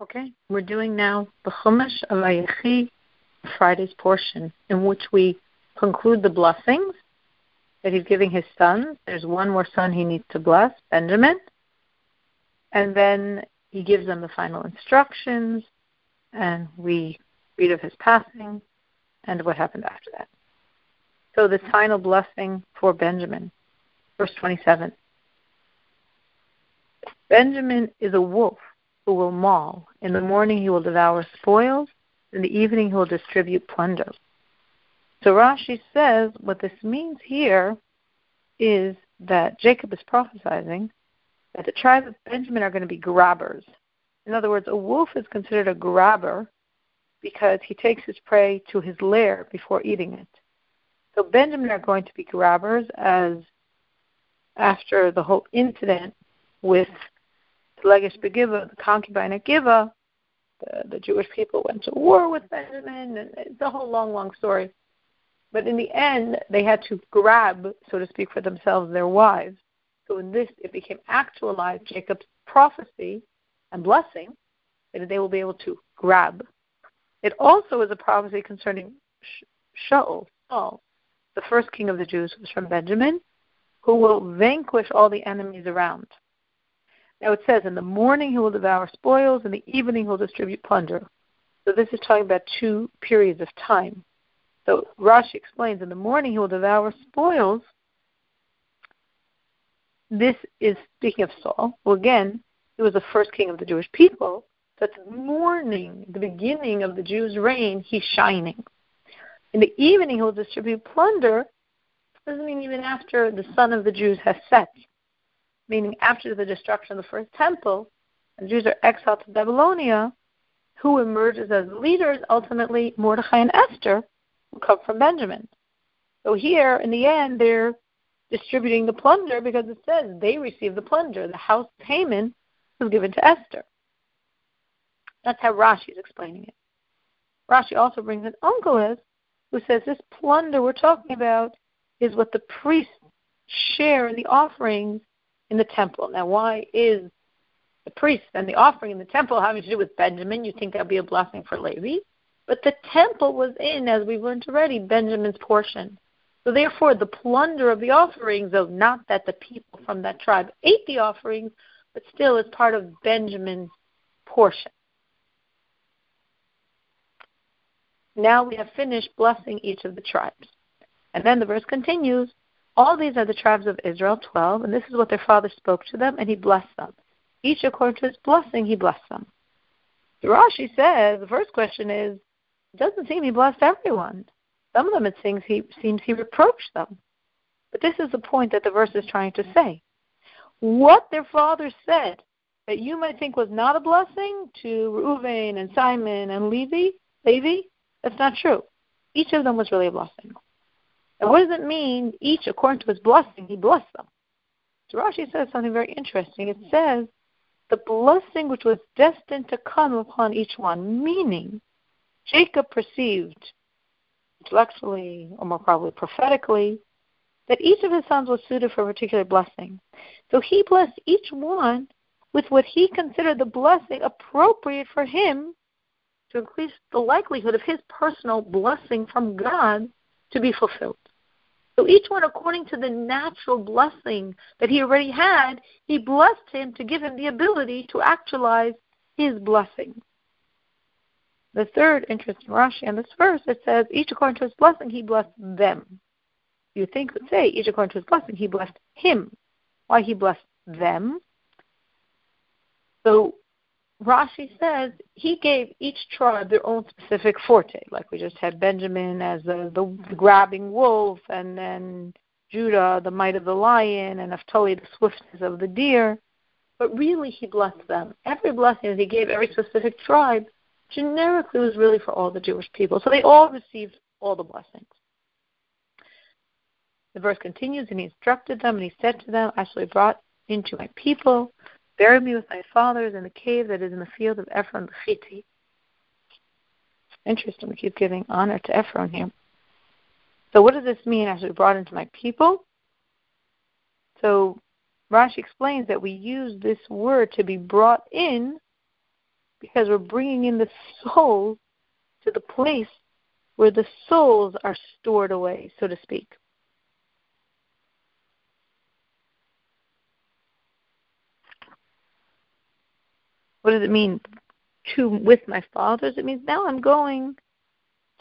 [0.00, 2.88] Okay, we're doing now the Chumash of Vayechi,
[3.58, 5.38] Friday's portion, in which we
[5.78, 6.94] conclude the blessings
[7.82, 8.96] that he's giving his sons.
[9.06, 11.38] There's one more son he needs to bless, Benjamin.
[12.72, 15.64] And then he gives them the final instructions,
[16.32, 17.18] and we
[17.58, 18.62] read of his passing
[19.24, 20.28] and what happened after that.
[21.34, 23.50] So, this final blessing for Benjamin,
[24.16, 24.92] verse 27.
[27.28, 28.56] Benjamin is a wolf
[29.06, 29.86] who will maul.
[30.02, 31.88] In the morning he will devour spoils,
[32.32, 34.10] in the evening he will distribute plunder.
[35.22, 37.76] So Rashi says what this means here
[38.58, 40.90] is that Jacob is prophesying
[41.54, 43.64] that the tribe of Benjamin are going to be grabbers.
[44.26, 46.50] In other words, a wolf is considered a grabber
[47.20, 50.28] because he takes his prey to his lair before eating it.
[51.14, 53.38] So Benjamin are going to be grabbers as
[54.56, 56.14] after the whole incident
[56.62, 56.88] with
[57.84, 59.90] Legesh Begiva, the concubine at the,
[60.88, 64.70] the Jewish people went to war with Benjamin, and it's a whole long, long story.
[65.52, 69.56] But in the end, they had to grab, so to speak, for themselves their wives.
[70.06, 73.22] So in this, it became actualized Jacob's prophecy
[73.72, 74.28] and blessing
[74.92, 76.44] that they will be able to grab.
[77.22, 78.92] It also is a prophecy concerning
[79.90, 80.82] Shaul, Saul,
[81.34, 83.20] the first king of the Jews, was from Benjamin,
[83.80, 86.06] who will vanquish all the enemies around.
[87.20, 90.16] Now it says, in the morning he will devour spoils, in the evening he will
[90.16, 91.06] distribute plunder.
[91.64, 94.02] So this is talking about two periods of time.
[94.66, 97.62] So Rashi explains, in the morning he will devour spoils.
[100.10, 102.40] This is speaking of Saul, who again,
[102.76, 104.46] he was the first king of the Jewish people.
[104.80, 108.64] It's morning, the beginning of the Jews' reign, he's shining.
[109.52, 111.44] In the evening he will distribute plunder.
[112.26, 114.68] Doesn't mean even after the sun of the Jews has set
[115.70, 117.88] meaning after the destruction of the first temple,
[118.36, 120.12] and the Jews are exiled to Babylonia,
[120.82, 124.02] who emerges as leaders, ultimately Mordechai and Esther,
[124.52, 125.46] who come from Benjamin.
[126.24, 127.74] So here, in the end, they're
[128.30, 131.26] distributing the plunder because it says they received the plunder.
[131.26, 132.34] The house of Haman
[132.80, 133.64] was given to Esther.
[135.24, 136.54] That's how Rashi is explaining it.
[137.50, 138.98] Rashi also brings an Onkelos
[139.52, 141.52] who says this plunder we're talking about
[142.00, 142.92] is what the priests
[143.76, 145.00] share in the offerings
[145.50, 146.08] in the temple.
[146.08, 147.10] Now, why is
[147.84, 150.44] the priest and the offering in the temple having to do with Benjamin?
[150.44, 151.98] You think that would be a blessing for Levi.
[152.46, 155.98] But the temple was in, as we've learned already, Benjamin's portion.
[156.44, 160.50] So therefore, the plunder of the offerings, though not that the people from that tribe
[160.62, 161.52] ate the offerings,
[161.92, 163.70] but still is part of Benjamin's
[164.24, 164.72] portion.
[168.16, 170.48] Now we have finished blessing each of the tribes.
[171.14, 172.30] And then the verse continues,
[172.80, 175.84] all these are the tribes of Israel, 12, and this is what their father spoke
[175.84, 176.94] to them, and he blessed them.
[177.42, 179.26] Each according to his blessing, he blessed them.
[180.22, 182.18] The Rashi says, the first question is,
[182.72, 184.24] it doesn't seem he blessed everyone.
[184.74, 186.96] Some of them it seems he, seems he reproached them.
[187.70, 189.82] But this is the point that the verse is trying to say.
[190.60, 192.22] What their father said
[192.66, 196.92] that you might think was not a blessing to Reuven and Simon and Levi,
[197.26, 197.60] Levi,
[198.02, 198.62] that's not true.
[199.12, 200.32] Each of them was really a blessing.
[201.20, 202.12] And what does it mean?
[202.20, 204.06] Each, according to his blessing, he blessed them.
[204.88, 206.48] So Rashi says something very interesting.
[206.48, 207.06] It says,
[207.68, 211.60] the blessing which was destined to come upon each one, meaning
[212.26, 213.52] Jacob perceived
[214.44, 216.80] intellectually, or more probably prophetically,
[217.48, 219.78] that each of his sons was suited for a particular blessing.
[220.30, 221.88] So he blessed each one
[222.32, 225.54] with what he considered the blessing appropriate for him
[226.30, 229.88] to increase the likelihood of his personal blessing from God
[230.30, 230.96] to be fulfilled.
[231.80, 236.74] So each one, according to the natural blessing that he already had, he blessed him
[236.74, 238.74] to give him the ability to actualize
[239.16, 239.94] his blessing.
[241.54, 245.00] The third interesting Rashi in this verse, it says, each according to his blessing, he
[245.00, 246.00] blessed them.
[246.74, 249.34] You think would say, each according to his blessing, he blessed him.
[249.86, 251.20] Why he blessed them?
[253.06, 253.36] So
[254.02, 257.80] Rashi says he gave each tribe their own specific forte.
[257.90, 262.14] Like we just had Benjamin as the, the grabbing wolf, and then
[262.50, 266.18] Judah, the might of the lion, and Naphtali, the swiftness of the deer.
[266.78, 268.14] But really, he blessed them.
[268.24, 270.46] Every blessing that he gave every specific tribe
[270.88, 273.00] generically was really for all the Jewish people.
[273.04, 274.86] So they all received all the blessings.
[277.12, 279.92] The verse continues, and he instructed them, and he said to them, I shall be
[279.92, 281.52] brought into my people
[282.00, 284.86] Bury me with my fathers in the cave that is in the field of Ephron
[284.86, 285.44] the Chiti.
[287.26, 289.30] Interesting, we keep giving honor to Ephron here.
[290.54, 292.64] So what does this mean as we brought into my people?
[294.22, 294.58] So
[295.12, 298.58] Rashi explains that we use this word to be brought in
[299.60, 300.68] because we're bringing in the
[301.04, 301.58] souls
[302.24, 302.88] to the place
[303.56, 306.32] where the souls are stored away, so to speak.
[313.62, 314.20] What does it mean
[314.96, 316.14] to with my fathers?
[316.16, 317.36] It means now I'm going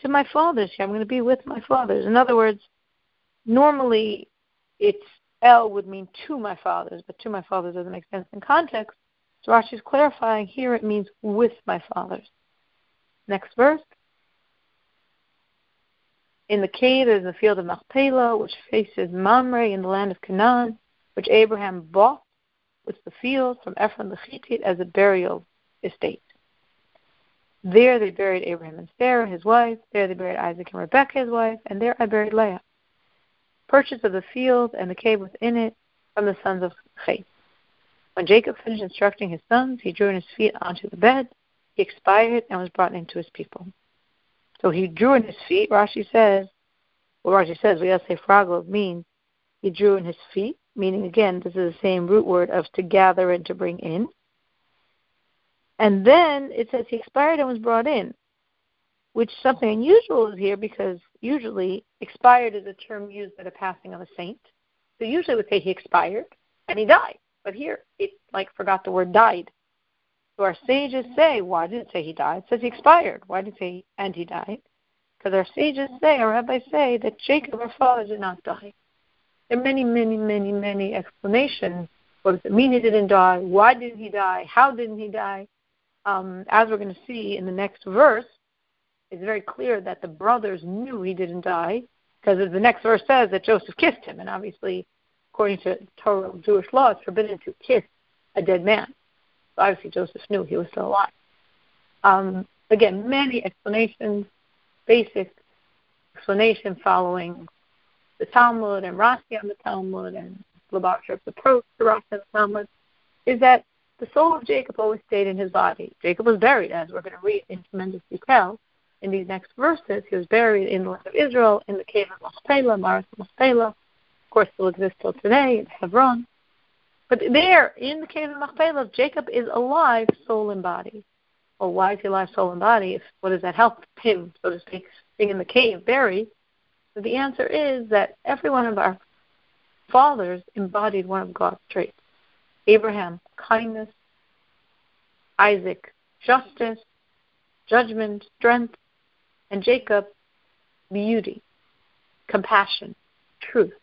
[0.02, 0.72] to my fathers.
[0.80, 2.06] I'm going to be with my fathers.
[2.06, 2.62] In other words,
[3.46, 4.28] normally
[4.80, 5.04] it's
[5.42, 8.98] El would mean to my fathers, but to my fathers doesn't make sense in context.
[9.42, 12.28] So Rashi is clarifying here it means with my fathers.
[13.28, 13.82] Next verse.
[16.50, 20.20] In the cave is the field of Machpelah, which faces Mamre in the land of
[20.22, 20.78] Canaan,
[21.14, 22.24] which Abraham bought
[22.90, 25.46] with the field from Ephron the Hittite as a burial
[25.84, 26.24] estate.
[27.64, 29.78] There they buried Abraham and Sarah, his wife.
[29.94, 31.60] There they buried Isaac and Rebekah, his wife.
[31.68, 32.62] And there I buried Leah.
[33.68, 35.76] Purchase of the field and the cave within it
[36.16, 36.72] from the sons of
[37.06, 37.26] Chet.
[38.16, 41.30] When Jacob finished instructing his sons, he drew in his feet onto the bed.
[41.76, 43.68] He expired and was brought into his people.
[44.62, 45.70] So he drew in his feet.
[45.70, 46.48] Rashi says,
[47.24, 49.06] well, Rashi says, we to say fraglo means
[49.62, 52.82] he drew in his feet, meaning again, this is the same root word of to
[52.82, 54.08] gather and to bring in.
[55.80, 58.14] And then it says he expired and was brought in,
[59.14, 63.94] which something unusual is here because usually expired is a term used by the passing
[63.94, 64.40] of a saint.
[65.00, 66.26] So usually we say he expired
[66.68, 67.18] and he died.
[67.44, 69.50] But here it like forgot the word died.
[70.38, 72.40] So our sages say, why did it say he died?
[72.40, 73.24] It says he expired.
[73.28, 74.62] Why did it say and he died?
[75.18, 78.74] Because our sages say, our rabbis say, that Jacob, our father, did not die.
[79.50, 81.88] There are many, many, many, many explanations.
[82.22, 83.40] What does it mean he didn't die?
[83.40, 84.46] Why didn't he die?
[84.48, 85.48] How didn't he die?
[86.06, 88.26] Um, as we're going to see in the next verse,
[89.12, 91.84] it's very clear that the brothers knew he didn't die
[92.22, 94.86] because the next verse says that Joseph kissed him, and obviously,
[95.34, 97.84] according to Torah Jewish law, it's forbidden to kiss
[98.36, 98.94] a dead man
[99.56, 101.12] So obviously Joseph knew he was still alive.
[102.04, 104.26] Um, again, many explanations,
[104.86, 105.34] basic
[106.16, 107.48] explanation following
[108.20, 112.68] the Talmud and Rashi on the Talmud and Lubavitcher's approach to Rashi and the Talmud
[113.26, 113.64] is that
[114.00, 115.94] the soul of Jacob always stayed in his body.
[116.02, 118.58] Jacob was buried, as we're going to read in tremendous detail
[119.02, 120.04] in these next verses.
[120.10, 123.68] He was buried in the land of Israel, in the cave of Machpelah, Maris Machpelah.
[123.68, 126.26] Of course, still exists till today in Hebron.
[127.10, 131.04] But there, in the cave of Machpelah, Jacob is alive, soul and body.
[131.60, 132.96] Well, why is he alive, soul and body?
[132.96, 134.86] If what does that help him, so to speak,
[135.18, 136.28] being in the cave, buried?
[137.02, 138.98] The answer is that every one of our
[139.92, 141.98] fathers embodied one of God's traits.
[142.68, 143.90] Abraham, kindness.
[145.38, 145.94] Isaac,
[146.26, 146.80] justice,
[147.68, 148.76] judgment, strength.
[149.52, 150.06] And Jacob,
[150.92, 151.42] beauty,
[152.28, 152.94] compassion,
[153.40, 153.74] truth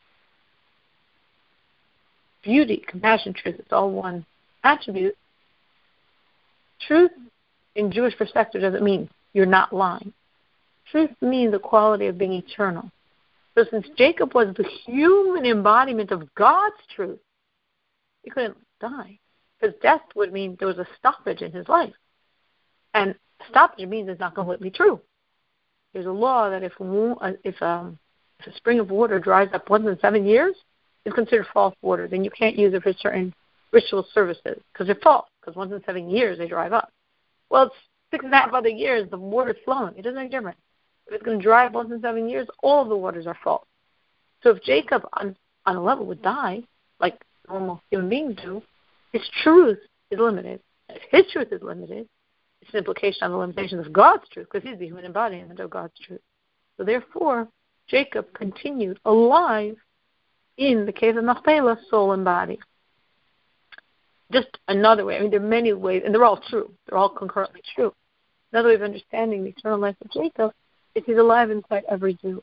[2.47, 3.57] beauty, compassion, truth.
[3.59, 4.25] It's all one
[4.65, 5.17] attribute.
[6.87, 7.11] Truth,
[7.75, 10.13] in Jewish perspective, doesn't mean you're not lying.
[10.91, 12.91] Truth means the quality of being eternal.
[13.57, 17.19] So since Jacob was the human embodiment of God's truth,
[18.23, 19.19] he couldn't die.
[19.59, 21.95] Because death would mean there was a stoppage in his life.
[22.93, 23.15] And
[23.49, 25.01] stoppage means it's not completely true.
[25.95, 27.99] There's a law that if, if, um,
[28.41, 30.55] if a spring of water dries up once in seven years,
[31.07, 33.33] is considered false water, then you can't use it for certain
[33.73, 35.29] ritual services because they're false.
[35.41, 36.91] Because once in seven years they dry up.
[37.49, 37.75] Well, it's
[38.11, 39.95] six and a half other years the water's flowing.
[39.97, 40.59] It doesn't make a difference.
[41.07, 43.39] If it's going to dry up once in seven years, all of the waters are
[43.45, 43.67] false.
[44.43, 45.37] So if Jacob on
[45.67, 46.63] on a level would die,
[47.01, 48.63] like normal human beings do,
[49.13, 49.79] his truth
[50.11, 50.61] is limited.
[50.89, 52.09] If his truth is limited,
[52.63, 55.71] it's an implication on the limitations of God's truth, because he's the human embodiment of
[55.71, 56.21] God's truth.
[56.77, 57.49] So therefore,
[57.89, 59.77] Jacob continued alive
[60.57, 62.59] in the case of Machpelah, soul and body.
[64.33, 65.17] Just another way.
[65.17, 66.73] I mean, there are many ways, and they're all true.
[66.87, 67.93] They're all concurrently true.
[68.53, 70.53] Another way of understanding the eternal life of Jacob
[71.05, 72.43] he's alive inside every Jew.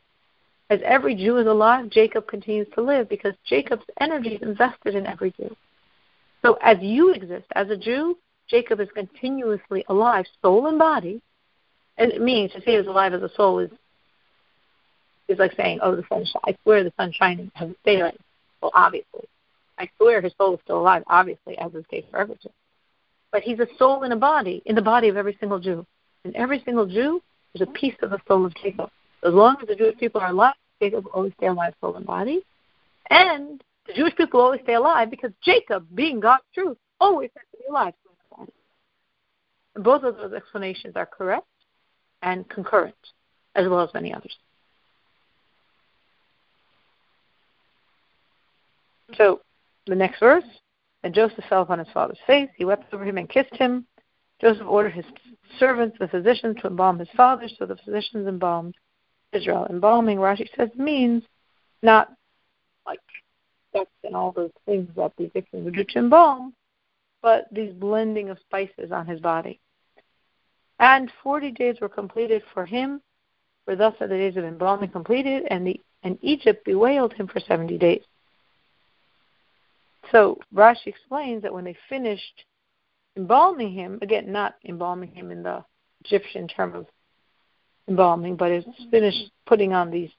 [0.70, 5.06] As every Jew is alive, Jacob continues to live because Jacob's energy is invested in
[5.06, 5.56] every Jew.
[6.42, 8.18] So as you exist as a Jew,
[8.48, 11.22] Jacob is continuously alive, soul and body.
[11.98, 13.72] And it means to say he's alive as a soul is
[15.30, 16.26] is like saying, "Oh, the sun!
[16.44, 17.52] I swear the sun's shining.
[17.56, 18.20] Has it daylight?"
[18.62, 19.28] Well, obviously,
[19.78, 21.04] I swear his soul is still alive.
[21.08, 22.50] Obviously, as is the case for every Jew.
[23.32, 25.86] But he's a soul in a body, in the body of every single Jew.
[26.26, 27.22] And every single Jew
[27.54, 28.90] is a piece of the soul of Jacob.
[29.24, 32.06] As long as the Jewish people are alive, Jacob will always stay alive, soul and
[32.06, 32.44] body.
[33.10, 37.46] And the Jewish people will always stay alive because Jacob, being God's truth, always has
[37.52, 37.94] to be alive,
[39.76, 41.48] both of those explanations are correct
[42.22, 42.96] and concurrent,
[43.56, 44.36] as well as many others.
[49.18, 49.42] So
[49.88, 50.44] the next verse,
[51.04, 52.50] and Joseph fell upon his father's face.
[52.56, 53.86] He wept over him and kissed him.
[54.44, 55.06] Joseph ordered his
[55.58, 58.76] servants, the physicians, to embalm his father, so the physicians embalmed
[59.32, 59.66] Israel.
[59.70, 61.24] Embalming, Rashi says, means
[61.82, 62.12] not
[62.86, 63.00] like
[63.72, 66.54] sex and all those things that the Egyptians would do to embalm,
[67.22, 69.62] but these blending of spices on his body.
[70.78, 73.02] And forty days were completed for him,
[73.64, 77.40] for thus are the days of embalming completed, and the and Egypt bewailed him for
[77.40, 78.02] seventy days.
[80.12, 82.44] So Rashi explains that when they finished
[83.18, 85.64] embalming him, again, not embalming him in the
[86.06, 86.88] Egyptian term of
[87.88, 90.10] embalming, but it's finished putting on these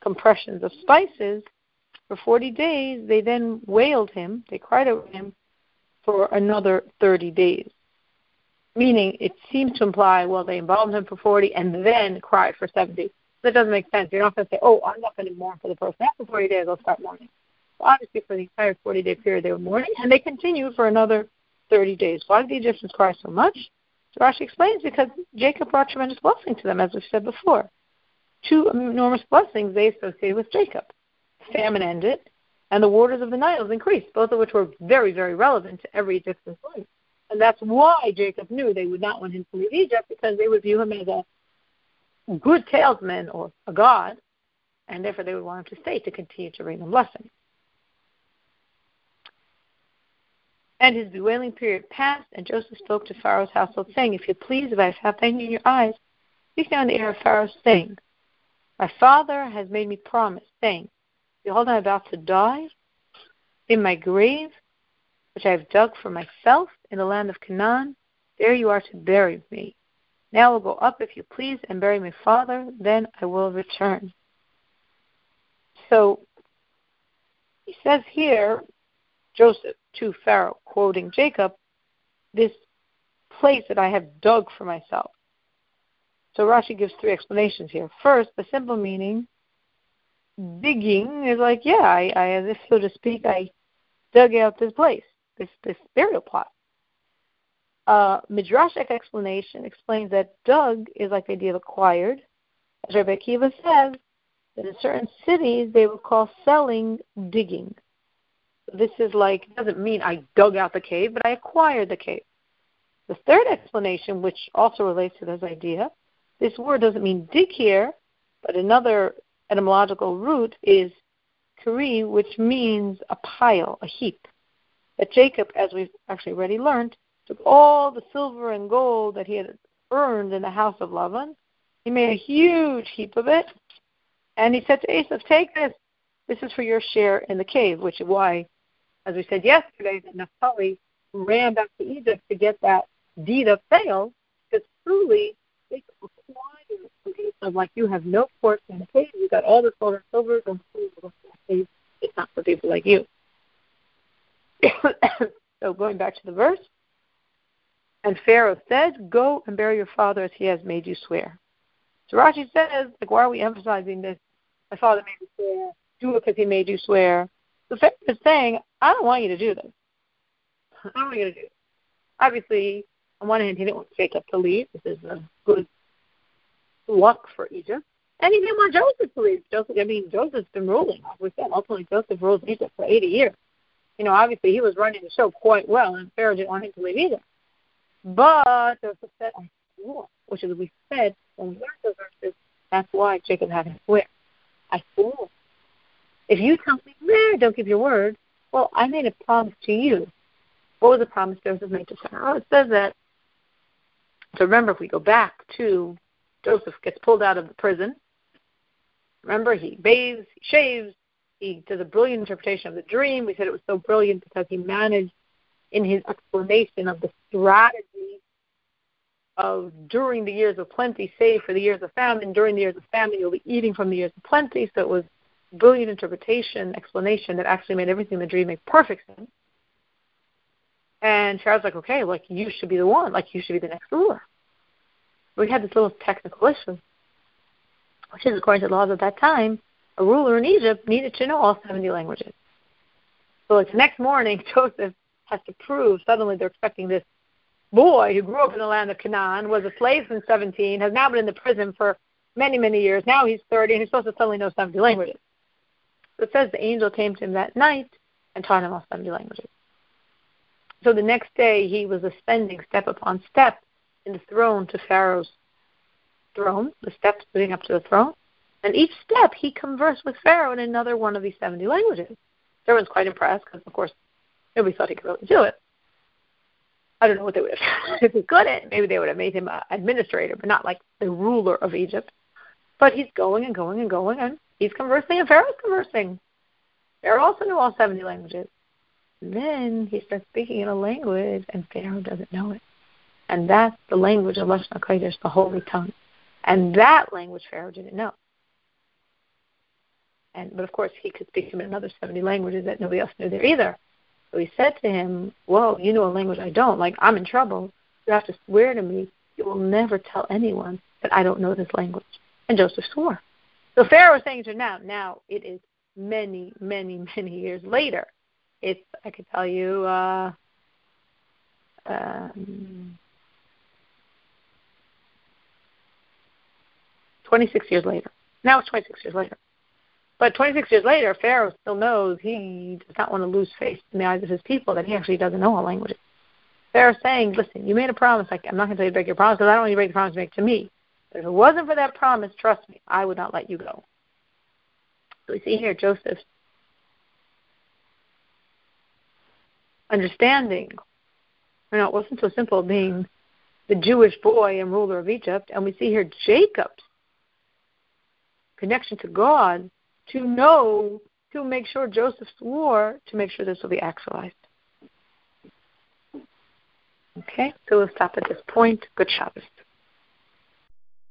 [0.00, 1.42] compressions of spices
[2.12, 5.32] for 40 days, they then wailed him, they cried over him
[6.04, 7.70] for another 30 days.
[8.76, 12.68] Meaning, it seems to imply, well, they embalmed him for 40 and then cried for
[12.68, 13.10] 70.
[13.42, 14.10] That doesn't make sense.
[14.12, 15.96] You're not going to say, oh, I'm not going to mourn for the person.
[16.02, 17.30] After 40 days, I'll start mourning.
[17.78, 20.88] Well, obviously, for the entire 40 day period, they were mourning, and they continued for
[20.88, 21.28] another
[21.72, 22.22] 30 days.
[22.26, 23.56] Why did the Egyptians cry so much?
[24.12, 27.70] So Rashi explains because Jacob brought tremendous blessing to them, as we've said before.
[28.46, 30.84] Two enormous blessings they associated with Jacob.
[31.50, 32.18] Famine ended,
[32.70, 35.96] and the waters of the Nile increased, both of which were very, very relevant to
[35.96, 36.86] every Egyptian's life.
[37.30, 40.48] And that's why Jacob knew they would not want him to leave Egypt, because they
[40.48, 41.24] would view him as a
[42.38, 44.18] good talesman or a god,
[44.88, 47.30] and therefore they would want him to stay to continue to bring them blessings.
[50.82, 54.72] And his bewailing period passed, and Joseph spoke to Pharaoh's household, saying, If you please,
[54.72, 55.94] if I have found in your eyes,
[56.50, 57.96] speak now in the ear of Pharaoh, saying,
[58.80, 60.88] My father has made me promise, saying,
[61.44, 62.66] Behold, I am about to die
[63.68, 64.50] in my grave,
[65.36, 67.94] which I have dug for myself in the land of Canaan.
[68.40, 69.76] There you are to bury me.
[70.32, 72.66] Now I will go up, if you please, and bury my father.
[72.80, 74.12] Then I will return.
[75.88, 76.26] So
[77.66, 78.64] he says here,
[79.36, 81.52] Joseph to Pharaoh, quoting Jacob,
[82.34, 82.52] this
[83.40, 85.10] place that I have dug for myself.
[86.34, 87.90] So Rashi gives three explanations here.
[88.02, 89.26] First, the simple meaning,
[90.60, 93.50] digging is like, yeah, I, I so to speak, I
[94.14, 95.02] dug out this place,
[95.38, 96.48] this this burial plot.
[97.86, 102.22] Uh, Midrashic explanation explains that dug is like the idea of acquired.
[102.88, 103.94] As Rabbi Akiva says,
[104.56, 106.98] that in certain cities they would call selling
[107.30, 107.74] digging
[108.72, 112.22] this is like doesn't mean I dug out the cave, but I acquired the cave.
[113.08, 115.90] The third explanation, which also relates to this idea,
[116.38, 117.92] this word doesn't mean dig here,
[118.42, 119.14] but another
[119.50, 120.90] etymological root is
[121.62, 124.26] kari, which means a pile, a heap.
[124.98, 129.36] That Jacob, as we've actually already learned, took all the silver and gold that he
[129.36, 129.58] had
[129.90, 131.34] earned in the house of Lavan.
[131.84, 133.46] He made a huge heap of it,
[134.36, 135.72] and he said to Esav, "Take this.
[136.28, 138.46] This is for your share in the cave." Which is why
[139.06, 140.78] as we said yesterday, that Naphtali
[141.12, 142.84] ran back to Egypt to get that
[143.24, 144.12] deed of sale,
[144.50, 145.34] because truly
[145.70, 146.90] they required
[147.42, 150.02] of like you have no portion in the cave, you got all the gold and
[150.10, 150.60] silver, don't.
[151.48, 153.06] It's not for people like you.
[155.62, 156.58] so going back to the verse,
[158.04, 161.38] and Pharaoh said, Go and bury your father as he has made you swear.
[162.08, 164.18] So Rashi says, like, why are we emphasizing this?
[164.70, 165.70] My father made me swear.
[166.00, 167.28] Do it because he made you swear.
[167.72, 169.72] The Pharaoh is saying, I don't want you to do this.
[170.84, 171.52] I don't want you to do it.
[172.20, 172.84] Obviously,
[173.22, 174.66] on one hand, he didn't want Jacob to leave.
[174.84, 175.66] This is a good
[176.86, 177.82] luck for Egypt.
[178.20, 179.42] And he didn't want Joseph to leave.
[179.50, 181.00] Joseph, I mean, Joseph's been ruling.
[181.18, 183.34] We said, ultimately, Joseph ruled Egypt for 80 years.
[183.96, 186.72] You know, obviously, he was running the show quite well, and Pharaoh didn't want him
[186.74, 187.20] to leave either.
[188.04, 189.48] But Joseph said, I
[189.80, 192.36] swore, which is, we said, when we learned the verses,
[192.70, 194.04] that's why Jacob had him swear.
[194.70, 195.30] I swore.
[196.28, 198.16] If you tell me, nah, don't keep your word,
[198.52, 200.06] well, I made a promise to you.
[200.78, 202.36] What was the promise Joseph made to Pharaoh?
[202.36, 202.94] It says that.
[204.36, 205.96] So remember, if we go back to
[206.44, 207.94] Joseph gets pulled out of the prison.
[209.22, 210.94] Remember, he bathes, he shaves,
[211.38, 213.26] he does a brilliant interpretation of the dream.
[213.26, 215.12] We said it was so brilliant because he managed
[215.70, 218.20] in his explanation of the strategy
[219.36, 222.32] of during the years of plenty, save for the years of famine.
[222.32, 224.70] During the years of famine, you'll be eating from the years of plenty.
[224.74, 225.04] So it was
[225.52, 229.30] brilliant interpretation, explanation that actually made everything in the dream make perfect sense.
[231.02, 233.68] And Pharaoh's like, okay, like you should be the one, like you should be the
[233.68, 234.22] next ruler.
[235.36, 236.78] We had this little technical issue,
[238.12, 239.58] which is according to the laws of that time,
[239.98, 242.32] a ruler in Egypt needed to know all 70 languages.
[243.48, 244.94] So like the next morning, Joseph
[245.24, 247.04] has to prove, suddenly they're expecting this
[247.72, 250.92] boy who grew up in the land of Canaan, was a slave since 17, has
[250.92, 251.98] now been in the prison for
[252.36, 253.02] many, many years.
[253.06, 255.16] Now he's 30, and he's supposed to suddenly know 70 languages.
[256.16, 257.90] So it says the angel came to him that night
[258.34, 259.46] and taught him all 70 languages.
[260.84, 263.58] So the next day he was ascending step upon step
[264.04, 265.30] in the throne to Pharaoh's
[266.34, 268.12] throne, the steps leading up to the throne.
[268.64, 272.16] And each step he conversed with Pharaoh in another one of these 70 languages.
[272.66, 273.92] Everyone's quite impressed because, of course,
[274.56, 275.54] nobody thought he could really do it.
[277.00, 278.70] I don't know what they would have if he couldn't.
[278.70, 282.12] Maybe they would have made him an administrator, but not like the ruler of Egypt.
[282.78, 286.18] But he's going and going and going, and he's conversing, and Pharaoh's conversing.
[287.02, 288.46] Pharaoh also knew all 70 languages.
[289.20, 292.62] Then he starts speaking in a language, and Pharaoh doesn't know it.
[293.28, 295.92] And that's the language of Lashon HaKodesh, the holy tongue.
[296.44, 298.12] And that language Pharaoh didn't know.
[300.34, 303.00] And but of course he could speak to him in another seventy languages that nobody
[303.00, 303.78] else knew there either.
[304.30, 307.24] So he said to him, Whoa, you know a language I don't, like I'm in
[307.24, 307.70] trouble.
[308.06, 311.54] You have to swear to me you will never tell anyone that I don't know
[311.54, 312.04] this language.
[312.48, 313.20] And Joseph swore.
[313.74, 315.60] So Pharaoh was saying to now, now it is
[315.96, 318.06] many, many, many years later.
[318.60, 320.32] It's I could tell you uh
[321.86, 322.96] um,
[327.24, 328.10] 26 years later.
[328.44, 329.36] Now it's 26 years later.
[330.18, 333.98] But 26 years later, Pharaoh still knows he does not want to lose face in
[333.98, 335.96] the eyes of his people that he actually doesn't know all languages.
[336.72, 338.28] Pharaoh's saying, listen, you made a promise.
[338.30, 339.70] Like, I'm not going to tell you to break your promise because I don't want
[339.70, 340.70] you to break the promise you make to me.
[341.14, 343.84] If it wasn't for that promise, trust me, I would not let you go.
[345.26, 346.18] So we see here Joseph
[349.90, 350.68] understanding.
[351.70, 353.06] You know, it wasn't so simple being
[353.68, 355.50] the Jewish boy and ruler of Egypt.
[355.54, 356.82] And we see here Jacob's
[358.56, 359.70] connection to God
[360.08, 361.00] to know
[361.32, 364.34] to make sure Joseph swore to make sure this will be actualized.
[367.18, 368.84] Okay, so we'll stop at this point.
[368.96, 369.42] Good Shabbos.